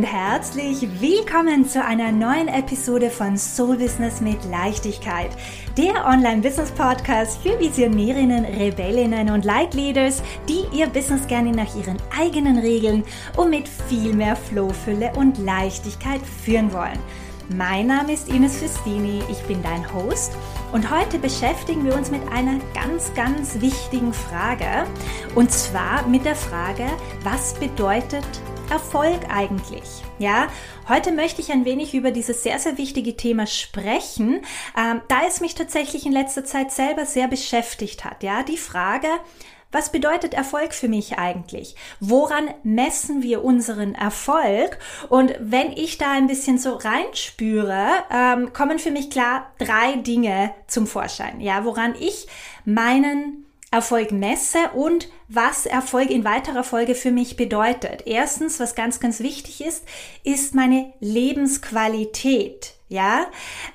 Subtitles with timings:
[0.00, 5.28] und herzlich willkommen zu einer neuen Episode von Soul Business mit Leichtigkeit,
[5.76, 13.04] der Online-Business-Podcast für Visionärinnen, Rebellinnen und Leitleaders, die ihr Business gerne nach ihren eigenen Regeln
[13.36, 16.98] und mit viel mehr Flohfülle und Leichtigkeit führen wollen.
[17.50, 20.32] Mein Name ist Ines Festini, ich bin dein Host
[20.72, 24.86] und heute beschäftigen wir uns mit einer ganz, ganz wichtigen Frage
[25.34, 26.86] und zwar mit der Frage,
[27.22, 28.24] was bedeutet
[28.70, 30.02] Erfolg eigentlich?
[30.18, 30.48] Ja,
[30.88, 34.42] heute möchte ich ein wenig über dieses sehr, sehr wichtige Thema sprechen,
[34.78, 38.22] ähm, da es mich tatsächlich in letzter Zeit selber sehr beschäftigt hat.
[38.22, 39.08] Ja, die Frage,
[39.72, 41.74] was bedeutet Erfolg für mich eigentlich?
[41.98, 44.78] Woran messen wir unseren Erfolg?
[45.08, 50.52] Und wenn ich da ein bisschen so reinspüre, ähm, kommen für mich klar drei Dinge
[50.66, 51.40] zum Vorschein.
[51.40, 52.26] Ja, woran ich
[52.64, 58.02] meinen Erfolg messe und was Erfolg in weiterer Folge für mich bedeutet.
[58.06, 59.84] Erstens, was ganz, ganz wichtig ist,
[60.24, 62.74] ist meine Lebensqualität.
[62.88, 63.26] Ja,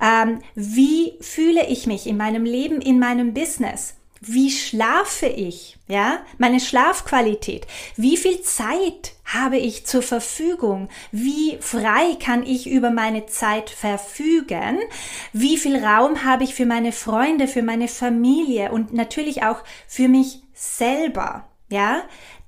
[0.01, 3.95] ähm, wie fühle ich mich in meinem Leben, in meinem Business?
[4.27, 5.77] Wie schlafe ich?
[5.87, 7.67] Ja, meine Schlafqualität.
[7.95, 10.89] Wie viel Zeit habe ich zur Verfügung?
[11.11, 14.79] Wie frei kann ich über meine Zeit verfügen?
[15.31, 20.07] Wie viel Raum habe ich für meine Freunde, für meine Familie und natürlich auch für
[20.07, 21.47] mich selber?
[21.69, 22.01] Ja,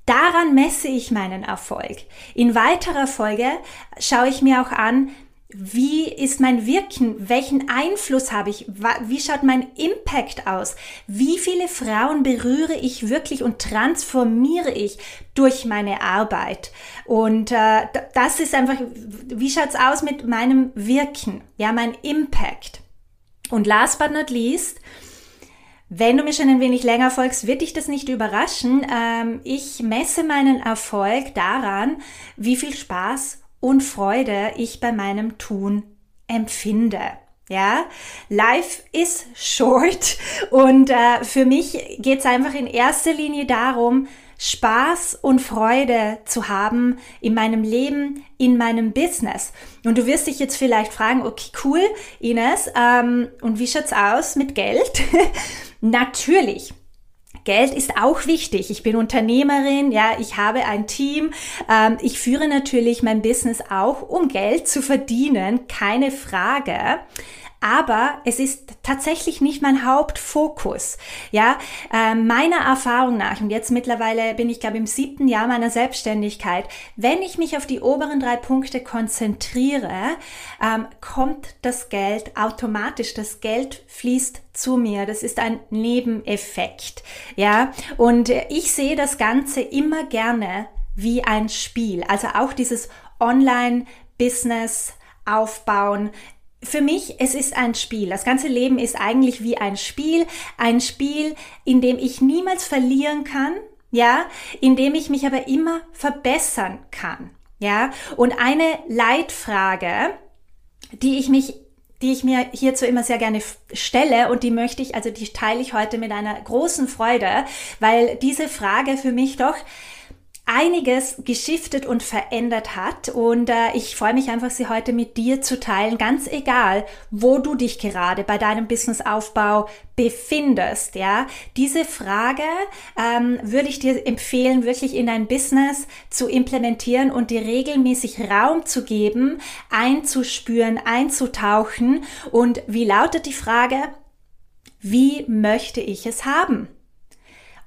[0.07, 1.97] daran messe ich meinen Erfolg.
[2.33, 3.51] In weiterer Folge
[3.99, 5.11] schaue ich mir auch an,
[5.49, 7.29] wie ist mein Wirken?
[7.29, 8.65] Welchen Einfluss habe ich?
[9.03, 10.75] Wie schaut mein Impact aus?
[11.07, 14.97] Wie viele Frauen berühre ich wirklich und transformiere ich
[15.35, 16.71] durch meine Arbeit?
[17.05, 18.75] Und äh, das ist einfach,
[19.27, 21.41] wie schaut's aus mit meinem Wirken?
[21.55, 22.81] Ja, mein Impact.
[23.49, 24.81] Und last but not least,
[25.87, 28.85] wenn du mir schon ein wenig länger folgst, wird dich das nicht überraschen.
[28.93, 32.01] Ähm, ich messe meinen Erfolg daran,
[32.35, 35.83] wie viel Spaß und Freude ich bei meinem Tun
[36.27, 36.99] empfinde.
[37.49, 37.85] Ja,
[38.27, 40.17] life is short
[40.51, 44.07] und äh, für mich geht es einfach in erster Linie darum,
[44.39, 49.51] Spaß und Freude zu haben in meinem Leben, in meinem Business.
[49.83, 51.81] Und du wirst dich jetzt vielleicht fragen, okay, cool,
[52.19, 55.01] Ines, ähm, und wie schaut's aus mit Geld?
[55.81, 56.73] Natürlich.
[57.47, 58.69] Geld ist auch wichtig.
[58.69, 61.31] Ich bin Unternehmerin, ja, ich habe ein Team.
[61.71, 66.99] Ähm, ich führe natürlich mein Business auch, um Geld zu verdienen, keine Frage
[67.59, 70.97] aber es ist tatsächlich nicht mein Hauptfokus.
[71.31, 71.57] Ja,
[71.91, 76.65] äh, meiner Erfahrung nach und jetzt mittlerweile bin ich glaube im siebten Jahr meiner Selbstständigkeit,
[76.95, 80.17] wenn ich mich auf die oberen drei Punkte konzentriere,
[80.61, 83.13] ähm, kommt das Geld automatisch.
[83.13, 85.05] Das Geld fließt zu mir.
[85.05, 87.03] Das ist ein Nebeneffekt.
[87.35, 92.03] Ja, und ich sehe das Ganze immer gerne wie ein Spiel.
[92.03, 92.89] Also auch dieses
[93.19, 94.93] Online-Business
[95.25, 96.11] aufbauen
[96.63, 98.09] für mich, es ist ein Spiel.
[98.09, 100.25] Das ganze Leben ist eigentlich wie ein Spiel.
[100.57, 101.35] Ein Spiel,
[101.65, 103.53] in dem ich niemals verlieren kann,
[103.91, 104.25] ja,
[104.59, 107.91] in dem ich mich aber immer verbessern kann, ja.
[108.15, 110.13] Und eine Leitfrage,
[110.91, 111.55] die ich mich
[112.01, 113.41] die ich mir hierzu immer sehr gerne
[113.73, 117.45] stelle und die möchte ich, also die teile ich heute mit einer großen Freude,
[117.79, 119.55] weil diese Frage für mich doch
[120.47, 123.09] einiges geschiftet und verändert hat.
[123.09, 127.37] Und äh, ich freue mich einfach, sie heute mit dir zu teilen, ganz egal, wo
[127.37, 130.95] du dich gerade bei deinem Businessaufbau befindest.
[130.95, 131.27] Ja,
[131.57, 132.43] diese Frage
[132.97, 138.65] ähm, würde ich dir empfehlen, wirklich in dein Business zu implementieren und dir regelmäßig Raum
[138.65, 142.05] zu geben, einzuspüren, einzutauchen.
[142.31, 143.75] Und wie lautet die Frage?
[144.79, 146.69] Wie möchte ich es haben?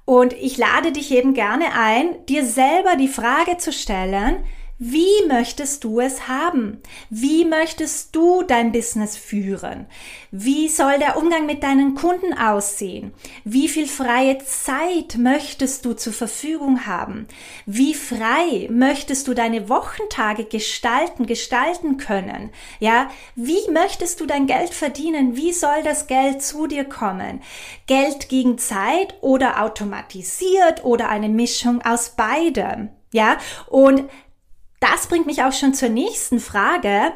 [0.05, 4.43] Und ich lade dich eben gerne ein, dir selber die Frage zu stellen,
[4.83, 6.81] wie möchtest du es haben?
[7.11, 9.85] Wie möchtest du dein Business führen?
[10.31, 13.13] Wie soll der Umgang mit deinen Kunden aussehen?
[13.43, 17.27] Wie viel freie Zeit möchtest du zur Verfügung haben?
[17.67, 22.49] Wie frei möchtest du deine Wochentage gestalten, gestalten können?
[22.79, 25.37] Ja, wie möchtest du dein Geld verdienen?
[25.37, 27.43] Wie soll das Geld zu dir kommen?
[27.85, 32.89] Geld gegen Zeit oder automatisiert oder eine Mischung aus beidem?
[33.13, 33.37] Ja,
[33.69, 34.05] und
[34.81, 37.13] das bringt mich auch schon zur nächsten Frage.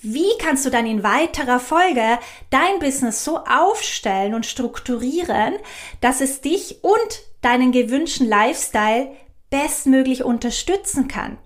[0.00, 2.18] Wie kannst du dann in weiterer Folge
[2.50, 5.54] dein Business so aufstellen und strukturieren,
[6.00, 9.12] dass es dich und deinen gewünschten Lifestyle
[9.50, 11.38] bestmöglich unterstützen kann?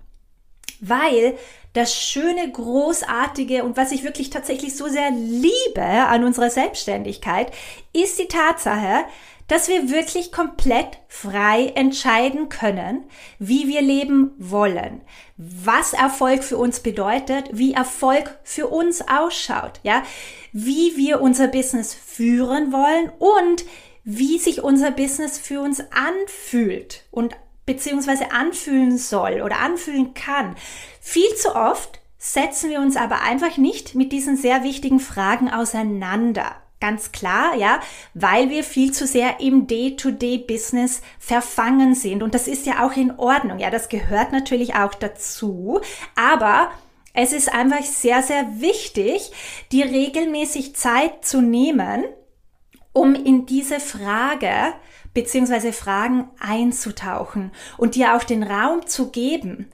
[0.79, 1.37] Weil
[1.73, 7.51] das schöne, großartige und was ich wirklich tatsächlich so sehr liebe an unserer Selbstständigkeit,
[7.93, 9.05] ist die Tatsache,
[9.47, 13.05] dass wir wirklich komplett frei entscheiden können,
[13.39, 15.01] wie wir leben wollen,
[15.37, 20.03] was Erfolg für uns bedeutet, wie Erfolg für uns ausschaut, ja,
[20.51, 23.65] wie wir unser Business führen wollen und
[24.03, 27.35] wie sich unser Business für uns anfühlt und
[27.65, 30.55] beziehungsweise anfühlen soll oder anfühlen kann.
[31.01, 36.55] Viel zu oft setzen wir uns aber einfach nicht mit diesen sehr wichtigen Fragen auseinander.
[36.79, 37.79] Ganz klar, ja,
[38.13, 42.21] weil wir viel zu sehr im Day-to-Day-Business verfangen sind.
[42.21, 43.57] Und das ist ja auch in Ordnung.
[43.57, 45.81] Ja, das gehört natürlich auch dazu.
[46.15, 46.69] Aber
[47.13, 49.31] es ist einfach sehr, sehr wichtig,
[49.71, 52.03] dir regelmäßig Zeit zu nehmen,
[52.93, 54.73] um in diese Frage
[55.15, 59.71] beziehungsweise Fragen einzutauchen und dir auch den Raum zu geben,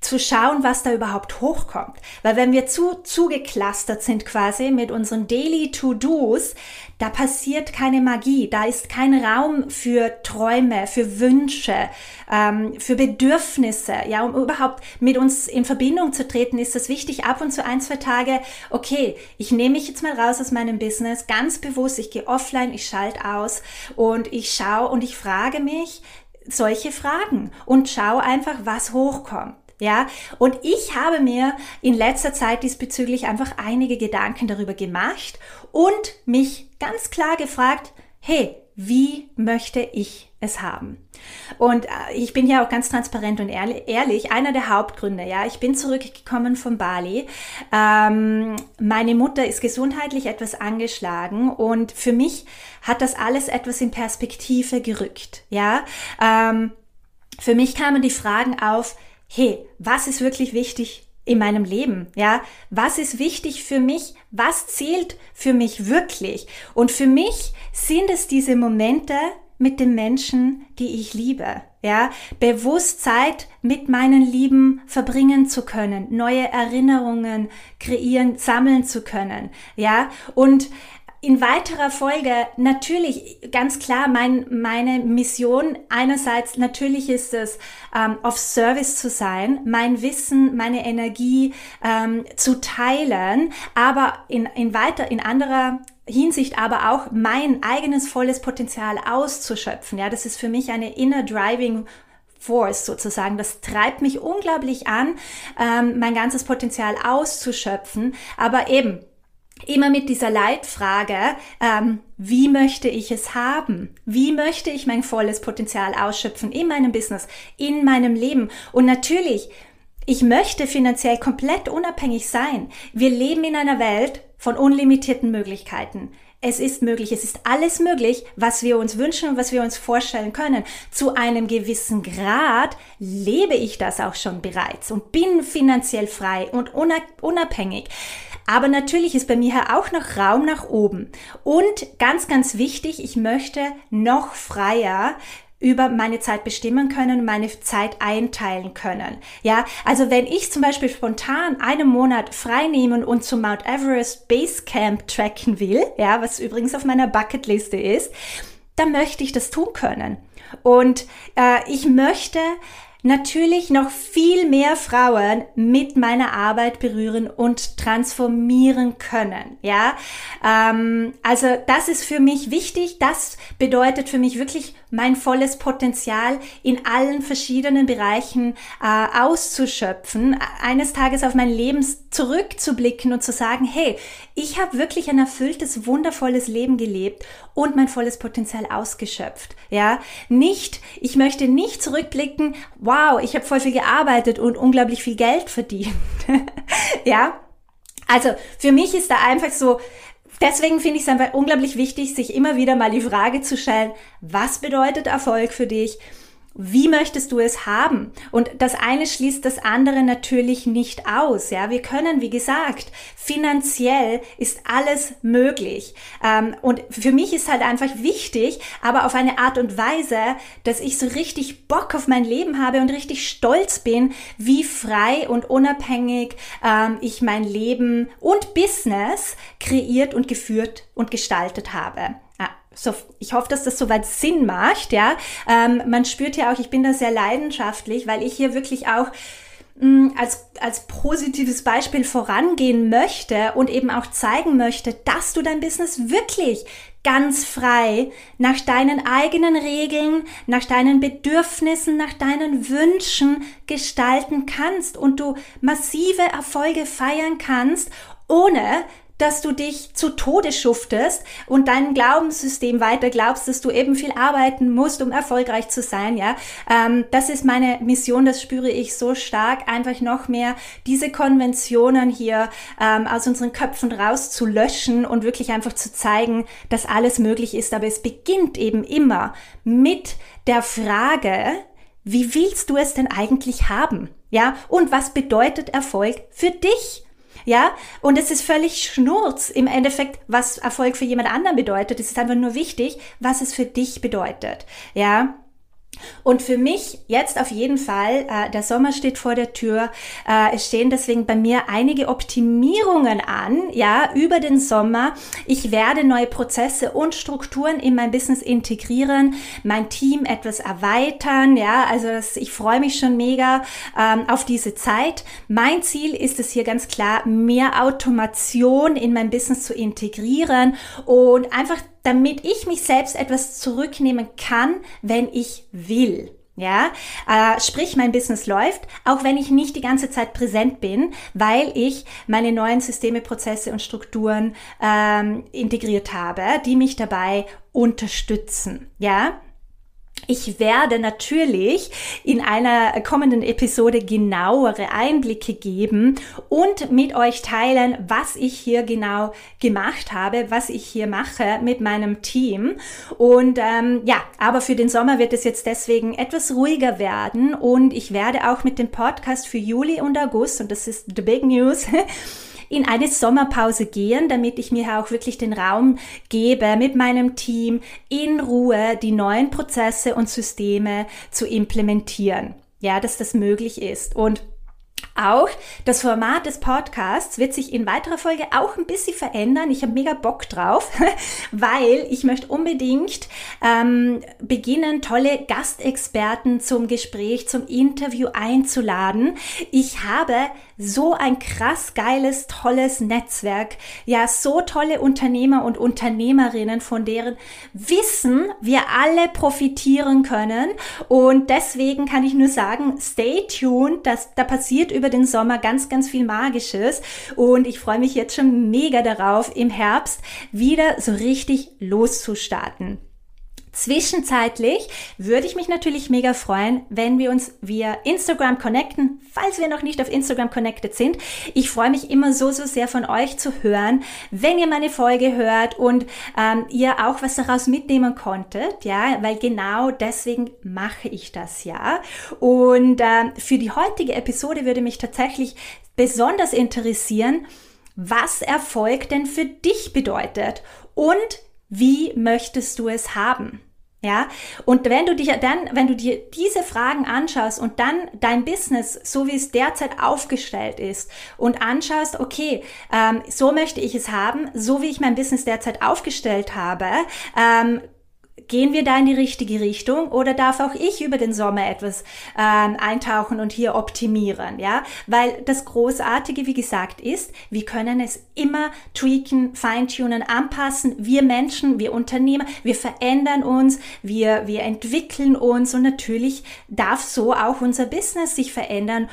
[0.00, 1.96] zu schauen, was da überhaupt hochkommt.
[2.22, 6.54] Weil wenn wir zu zugeklustert sind quasi mit unseren Daily To-Dos,
[6.98, 11.90] da passiert keine Magie, da ist kein Raum für Träume, für Wünsche,
[12.30, 13.94] ähm, für Bedürfnisse.
[14.08, 17.64] Ja, um überhaupt mit uns in Verbindung zu treten, ist es wichtig, ab und zu
[17.64, 18.40] ein, zwei Tage,
[18.70, 22.72] okay, ich nehme mich jetzt mal raus aus meinem Business, ganz bewusst, ich gehe offline,
[22.72, 23.62] ich schalte aus
[23.96, 26.02] und ich schaue und ich frage mich
[26.48, 29.56] solche Fragen und schaue einfach, was hochkommt.
[29.80, 30.06] Ja,
[30.38, 35.38] und ich habe mir in letzter Zeit diesbezüglich einfach einige Gedanken darüber gemacht
[35.70, 40.98] und mich ganz klar gefragt, hey, wie möchte ich es haben?
[41.58, 45.58] Und äh, ich bin ja auch ganz transparent und ehrlich, einer der Hauptgründe, ja, ich
[45.58, 47.26] bin zurückgekommen von Bali.
[47.72, 52.46] Ähm, meine Mutter ist gesundheitlich etwas angeschlagen und für mich
[52.82, 55.84] hat das alles etwas in Perspektive gerückt, ja.
[56.22, 56.70] Ähm,
[57.40, 58.96] für mich kamen die Fragen auf,
[59.28, 62.08] hey, was ist wirklich wichtig in meinem Leben?
[62.16, 64.14] Ja, was ist wichtig für mich?
[64.30, 66.46] Was zählt für mich wirklich?
[66.74, 69.14] Und für mich sind es diese Momente
[69.58, 71.62] mit den Menschen, die ich liebe.
[71.82, 72.10] Ja,
[72.40, 79.50] bewusst Zeit mit meinen Lieben verbringen zu können, neue Erinnerungen kreieren, sammeln zu können.
[79.76, 80.70] Ja, und
[81.20, 87.58] in weiterer Folge natürlich ganz klar mein, meine Mission einerseits natürlich ist es
[87.94, 94.74] ähm, auf Service zu sein, mein Wissen, meine Energie ähm, zu teilen, aber in, in
[94.74, 99.98] weiter in anderer Hinsicht aber auch mein eigenes volles Potenzial auszuschöpfen.
[99.98, 101.86] Ja, das ist für mich eine inner driving
[102.38, 103.36] Force sozusagen.
[103.36, 105.16] Das treibt mich unglaublich an,
[105.60, 108.14] ähm, mein ganzes Potenzial auszuschöpfen.
[108.36, 109.00] Aber eben,
[109.66, 113.94] immer mit dieser Leitfrage, ähm, wie möchte ich es haben?
[114.04, 118.50] Wie möchte ich mein volles Potenzial ausschöpfen in meinem Business, in meinem Leben?
[118.72, 119.48] Und natürlich,
[120.06, 122.70] ich möchte finanziell komplett unabhängig sein.
[122.92, 126.12] Wir leben in einer Welt von unlimitierten Möglichkeiten.
[126.40, 129.76] Es ist möglich, es ist alles möglich, was wir uns wünschen und was wir uns
[129.76, 130.62] vorstellen können.
[130.92, 136.72] Zu einem gewissen Grad lebe ich das auch schon bereits und bin finanziell frei und
[136.72, 137.88] unabhängig.
[138.48, 141.12] Aber natürlich ist bei mir auch noch Raum nach oben.
[141.44, 143.60] Und ganz, ganz wichtig, ich möchte
[143.90, 145.16] noch freier
[145.60, 149.18] über meine Zeit bestimmen können, meine Zeit einteilen können.
[149.42, 154.28] Ja, also wenn ich zum Beispiel spontan einen Monat frei nehmen und zum Mount Everest
[154.28, 158.10] Base Camp tracken will, ja, was übrigens auf meiner Bucketliste ist,
[158.76, 160.16] dann möchte ich das tun können.
[160.62, 161.06] Und
[161.36, 162.38] äh, ich möchte
[163.02, 169.56] natürlich noch viel mehr Frauen mit meiner Arbeit berühren und transformieren können.
[169.62, 169.96] Ja,
[170.44, 172.98] ähm, also das ist für mich wichtig.
[172.98, 180.92] Das bedeutet für mich wirklich mein volles Potenzial in allen verschiedenen Bereichen äh, auszuschöpfen, eines
[180.92, 183.96] Tages auf mein Leben zurückzublicken und zu sagen, hey,
[184.34, 187.24] ich habe wirklich ein erfülltes, wundervolles Leben gelebt
[187.54, 189.56] und mein volles Potenzial ausgeschöpft.
[189.70, 195.16] Ja, nicht, ich möchte nicht zurückblicken, wow, ich habe voll viel gearbeitet und unglaublich viel
[195.16, 195.94] Geld verdient.
[197.04, 197.38] ja,
[198.06, 199.80] also für mich ist da einfach so,
[200.40, 203.92] deswegen finde ich es einfach unglaublich wichtig, sich immer wieder mal die Frage zu stellen,
[204.20, 205.98] was bedeutet Erfolg für dich?
[206.60, 208.10] Wie möchtest du es haben?
[208.32, 211.50] Und das eine schließt das andere natürlich nicht aus.
[211.50, 215.94] Ja, wir können, wie gesagt, finanziell ist alles möglich.
[216.20, 220.18] Ähm, und für mich ist halt einfach wichtig, aber auf eine Art und Weise,
[220.64, 225.28] dass ich so richtig Bock auf mein Leben habe und richtig stolz bin, wie frei
[225.28, 226.34] und unabhängig
[226.64, 232.16] ähm, ich mein Leben und Business kreiert und geführt und gestaltet habe
[232.78, 235.16] so, ich hoffe, dass das soweit Sinn macht, ja.
[235.48, 239.08] Ähm, man spürt ja auch, ich bin da sehr leidenschaftlich, weil ich hier wirklich auch
[239.80, 245.60] mh, als, als positives Beispiel vorangehen möchte und eben auch zeigen möchte, dass du dein
[245.60, 246.64] Business wirklich
[247.04, 255.20] ganz frei nach deinen eigenen Regeln, nach deinen Bedürfnissen, nach deinen Wünschen gestalten kannst und
[255.20, 257.90] du massive Erfolge feiern kannst,
[258.28, 258.84] ohne
[259.18, 264.12] dass du dich zu Tode schuftest und dein Glaubenssystem weiter glaubst, dass du eben viel
[264.12, 266.36] arbeiten musst, um erfolgreich zu sein, ja.
[266.70, 270.54] Ähm, das ist meine Mission, das spüre ich so stark, einfach noch mehr
[270.86, 272.48] diese Konventionen hier
[272.80, 277.74] ähm, aus unseren Köpfen rauszulöschen und wirklich einfach zu zeigen, dass alles möglich ist.
[277.74, 279.34] Aber es beginnt eben immer
[279.64, 281.52] mit der Frage,
[282.04, 284.10] wie willst du es denn eigentlich haben?
[284.30, 287.04] Ja, und was bedeutet Erfolg für dich?
[287.48, 291.98] Ja, und es ist völlig Schnurz im Endeffekt, was Erfolg für jemand anderen bedeutet.
[291.98, 294.66] Es ist einfach nur wichtig, was es für dich bedeutet.
[294.92, 295.34] Ja,
[296.22, 299.90] und für mich jetzt auf jeden Fall, äh, der Sommer steht vor der Tür,
[300.28, 305.14] äh, es stehen deswegen bei mir einige Optimierungen an, ja, über den Sommer.
[305.46, 311.84] Ich werde neue Prozesse und Strukturen in mein Business integrieren, mein Team etwas erweitern, ja,
[311.90, 313.62] also das, ich freue mich schon mega
[313.98, 315.24] ähm, auf diese Zeit.
[315.48, 320.76] Mein Ziel ist es hier ganz klar, mehr Automation in mein Business zu integrieren
[321.06, 326.34] und einfach damit ich mich selbst etwas zurücknehmen kann, wenn ich will.
[326.58, 326.90] Ja,
[327.28, 331.70] äh, sprich, mein Business läuft, auch wenn ich nicht die ganze Zeit präsent bin, weil
[331.76, 338.90] ich meine neuen Systeme, Prozesse und Strukturen ähm, integriert habe, die mich dabei unterstützen.
[338.98, 339.40] Ja,
[340.28, 341.90] ich werde natürlich
[342.22, 346.16] in einer kommenden Episode genauere Einblicke geben
[346.50, 351.80] und mit euch teilen, was ich hier genau gemacht habe, was ich hier mache mit
[351.80, 352.76] meinem Team.
[353.16, 357.94] Und ähm, ja, aber für den Sommer wird es jetzt deswegen etwas ruhiger werden und
[357.94, 361.42] ich werde auch mit dem Podcast für Juli und August, und das ist the big
[361.42, 361.86] news,
[362.68, 365.98] in eine Sommerpause gehen, damit ich mir auch wirklich den Raum
[366.28, 372.54] gebe, mit meinem Team in Ruhe die neuen Prozesse und Systeme zu implementieren.
[372.80, 374.14] Ja, dass das möglich ist.
[374.14, 374.42] Und
[375.18, 375.48] auch
[375.84, 379.70] das Format des Podcasts wird sich in weiterer Folge auch ein bisschen verändern.
[379.70, 380.90] Ich habe mega Bock drauf,
[381.52, 383.28] weil ich möchte unbedingt
[383.62, 389.36] ähm, beginnen, tolle Gastexperten zum Gespräch, zum Interview einzuladen.
[389.70, 390.34] Ich habe
[390.78, 393.76] so ein krass geiles, tolles Netzwerk.
[394.06, 397.36] Ja, so tolle Unternehmer und Unternehmerinnen, von deren
[397.72, 400.70] Wissen wir alle profitieren können.
[401.08, 404.06] Und deswegen kann ich nur sagen, stay tuned.
[404.06, 407.00] Das, da passiert über den Sommer ganz, ganz viel Magisches.
[407.34, 410.20] Und ich freue mich jetzt schon mega darauf, im Herbst
[410.52, 412.98] wieder so richtig loszustarten.
[413.78, 419.68] Zwischenzeitlich würde ich mich natürlich mega freuen, wenn wir uns via Instagram connecten, falls wir
[419.68, 421.16] noch nicht auf Instagram connected sind.
[421.54, 425.36] Ich freue mich immer so, so sehr von euch zu hören, wenn ihr meine Folge
[425.36, 426.06] hört und
[426.36, 432.02] ähm, ihr auch was daraus mitnehmen konntet, ja, weil genau deswegen mache ich das ja.
[432.40, 435.54] Und ähm, für die heutige Episode würde mich tatsächlich
[435.94, 437.46] besonders interessieren,
[437.94, 440.64] was Erfolg denn für dich bedeutet
[440.96, 441.16] und
[441.68, 443.60] wie möchtest du es haben?
[444.00, 444.28] Ja,
[444.64, 449.00] und wenn du dich dann, wenn du dir diese Fragen anschaust und dann dein Business,
[449.02, 452.62] so wie es derzeit aufgestellt ist, und anschaust, okay,
[452.92, 456.86] ähm, so möchte ich es haben, so wie ich mein Business derzeit aufgestellt habe,
[457.36, 457.80] ähm,
[458.48, 462.02] Gehen wir da in die richtige Richtung oder darf auch ich über den Sommer etwas
[462.36, 464.58] ähm, eintauchen und hier optimieren?
[464.58, 470.96] Ja, weil das Großartige, wie gesagt, ist, wir können es immer tweaken, feintunen, anpassen.
[470.98, 477.34] Wir Menschen, wir Unternehmer, wir verändern uns, wir, wir entwickeln uns und natürlich darf so
[477.34, 479.08] auch unser Business sich verändern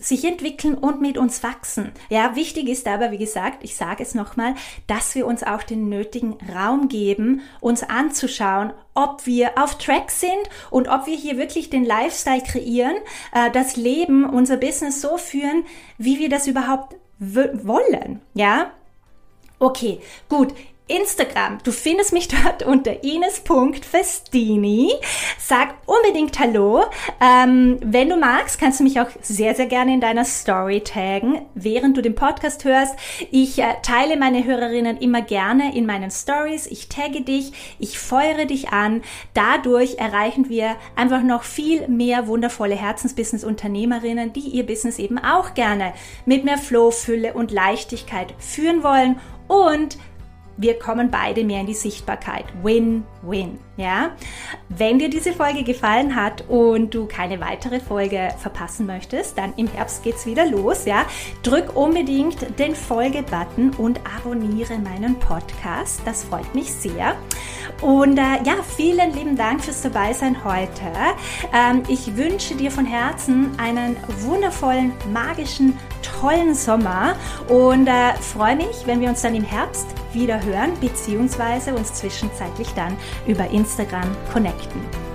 [0.00, 1.92] sich entwickeln und mit uns wachsen.
[2.08, 4.54] Ja, wichtig ist aber, wie gesagt, ich sage es nochmal,
[4.86, 10.30] dass wir uns auch den nötigen Raum geben, uns anzuschauen, ob wir auf Track sind
[10.70, 12.96] und ob wir hier wirklich den Lifestyle kreieren,
[13.32, 15.64] äh, das Leben, unser Business so führen,
[15.98, 18.20] wie wir das überhaupt wollen.
[18.34, 18.72] Ja,
[19.60, 20.54] Okay, gut.
[20.88, 21.58] Instagram.
[21.62, 24.92] Du findest mich dort unter ines.festini.
[25.38, 26.84] Sag unbedingt Hallo.
[27.20, 31.42] Ähm, wenn du magst, kannst du mich auch sehr, sehr gerne in deiner Story taggen,
[31.54, 32.96] während du den Podcast hörst.
[33.30, 36.66] Ich äh, teile meine Hörerinnen immer gerne in meinen Stories.
[36.66, 39.02] Ich tagge dich, ich feuere dich an.
[39.34, 45.92] Dadurch erreichen wir einfach noch viel mehr wundervolle Herzensbusiness-Unternehmerinnen, die ihr Business eben auch gerne
[46.24, 49.98] mit mehr Flow, Fülle und Leichtigkeit führen wollen und
[50.58, 52.44] wir kommen beide mehr in die Sichtbarkeit.
[52.62, 53.58] Win-win.
[53.76, 54.10] Ja?
[54.68, 59.68] Wenn dir diese Folge gefallen hat und du keine weitere Folge verpassen möchtest, dann im
[59.68, 60.84] Herbst geht's wieder los.
[60.84, 61.06] Ja?
[61.42, 66.02] Drück unbedingt den Folge-Button und abonniere meinen Podcast.
[66.04, 67.16] Das freut mich sehr.
[67.80, 70.92] Und äh, ja, vielen lieben Dank fürs Dabeisein heute.
[71.54, 77.14] Ähm, ich wünsche dir von Herzen einen wundervollen, magischen, tollen Sommer
[77.48, 82.68] und äh, freue mich, wenn wir uns dann im Herbst wieder hören, beziehungsweise uns zwischenzeitlich
[82.74, 85.07] dann über Instagram connecten.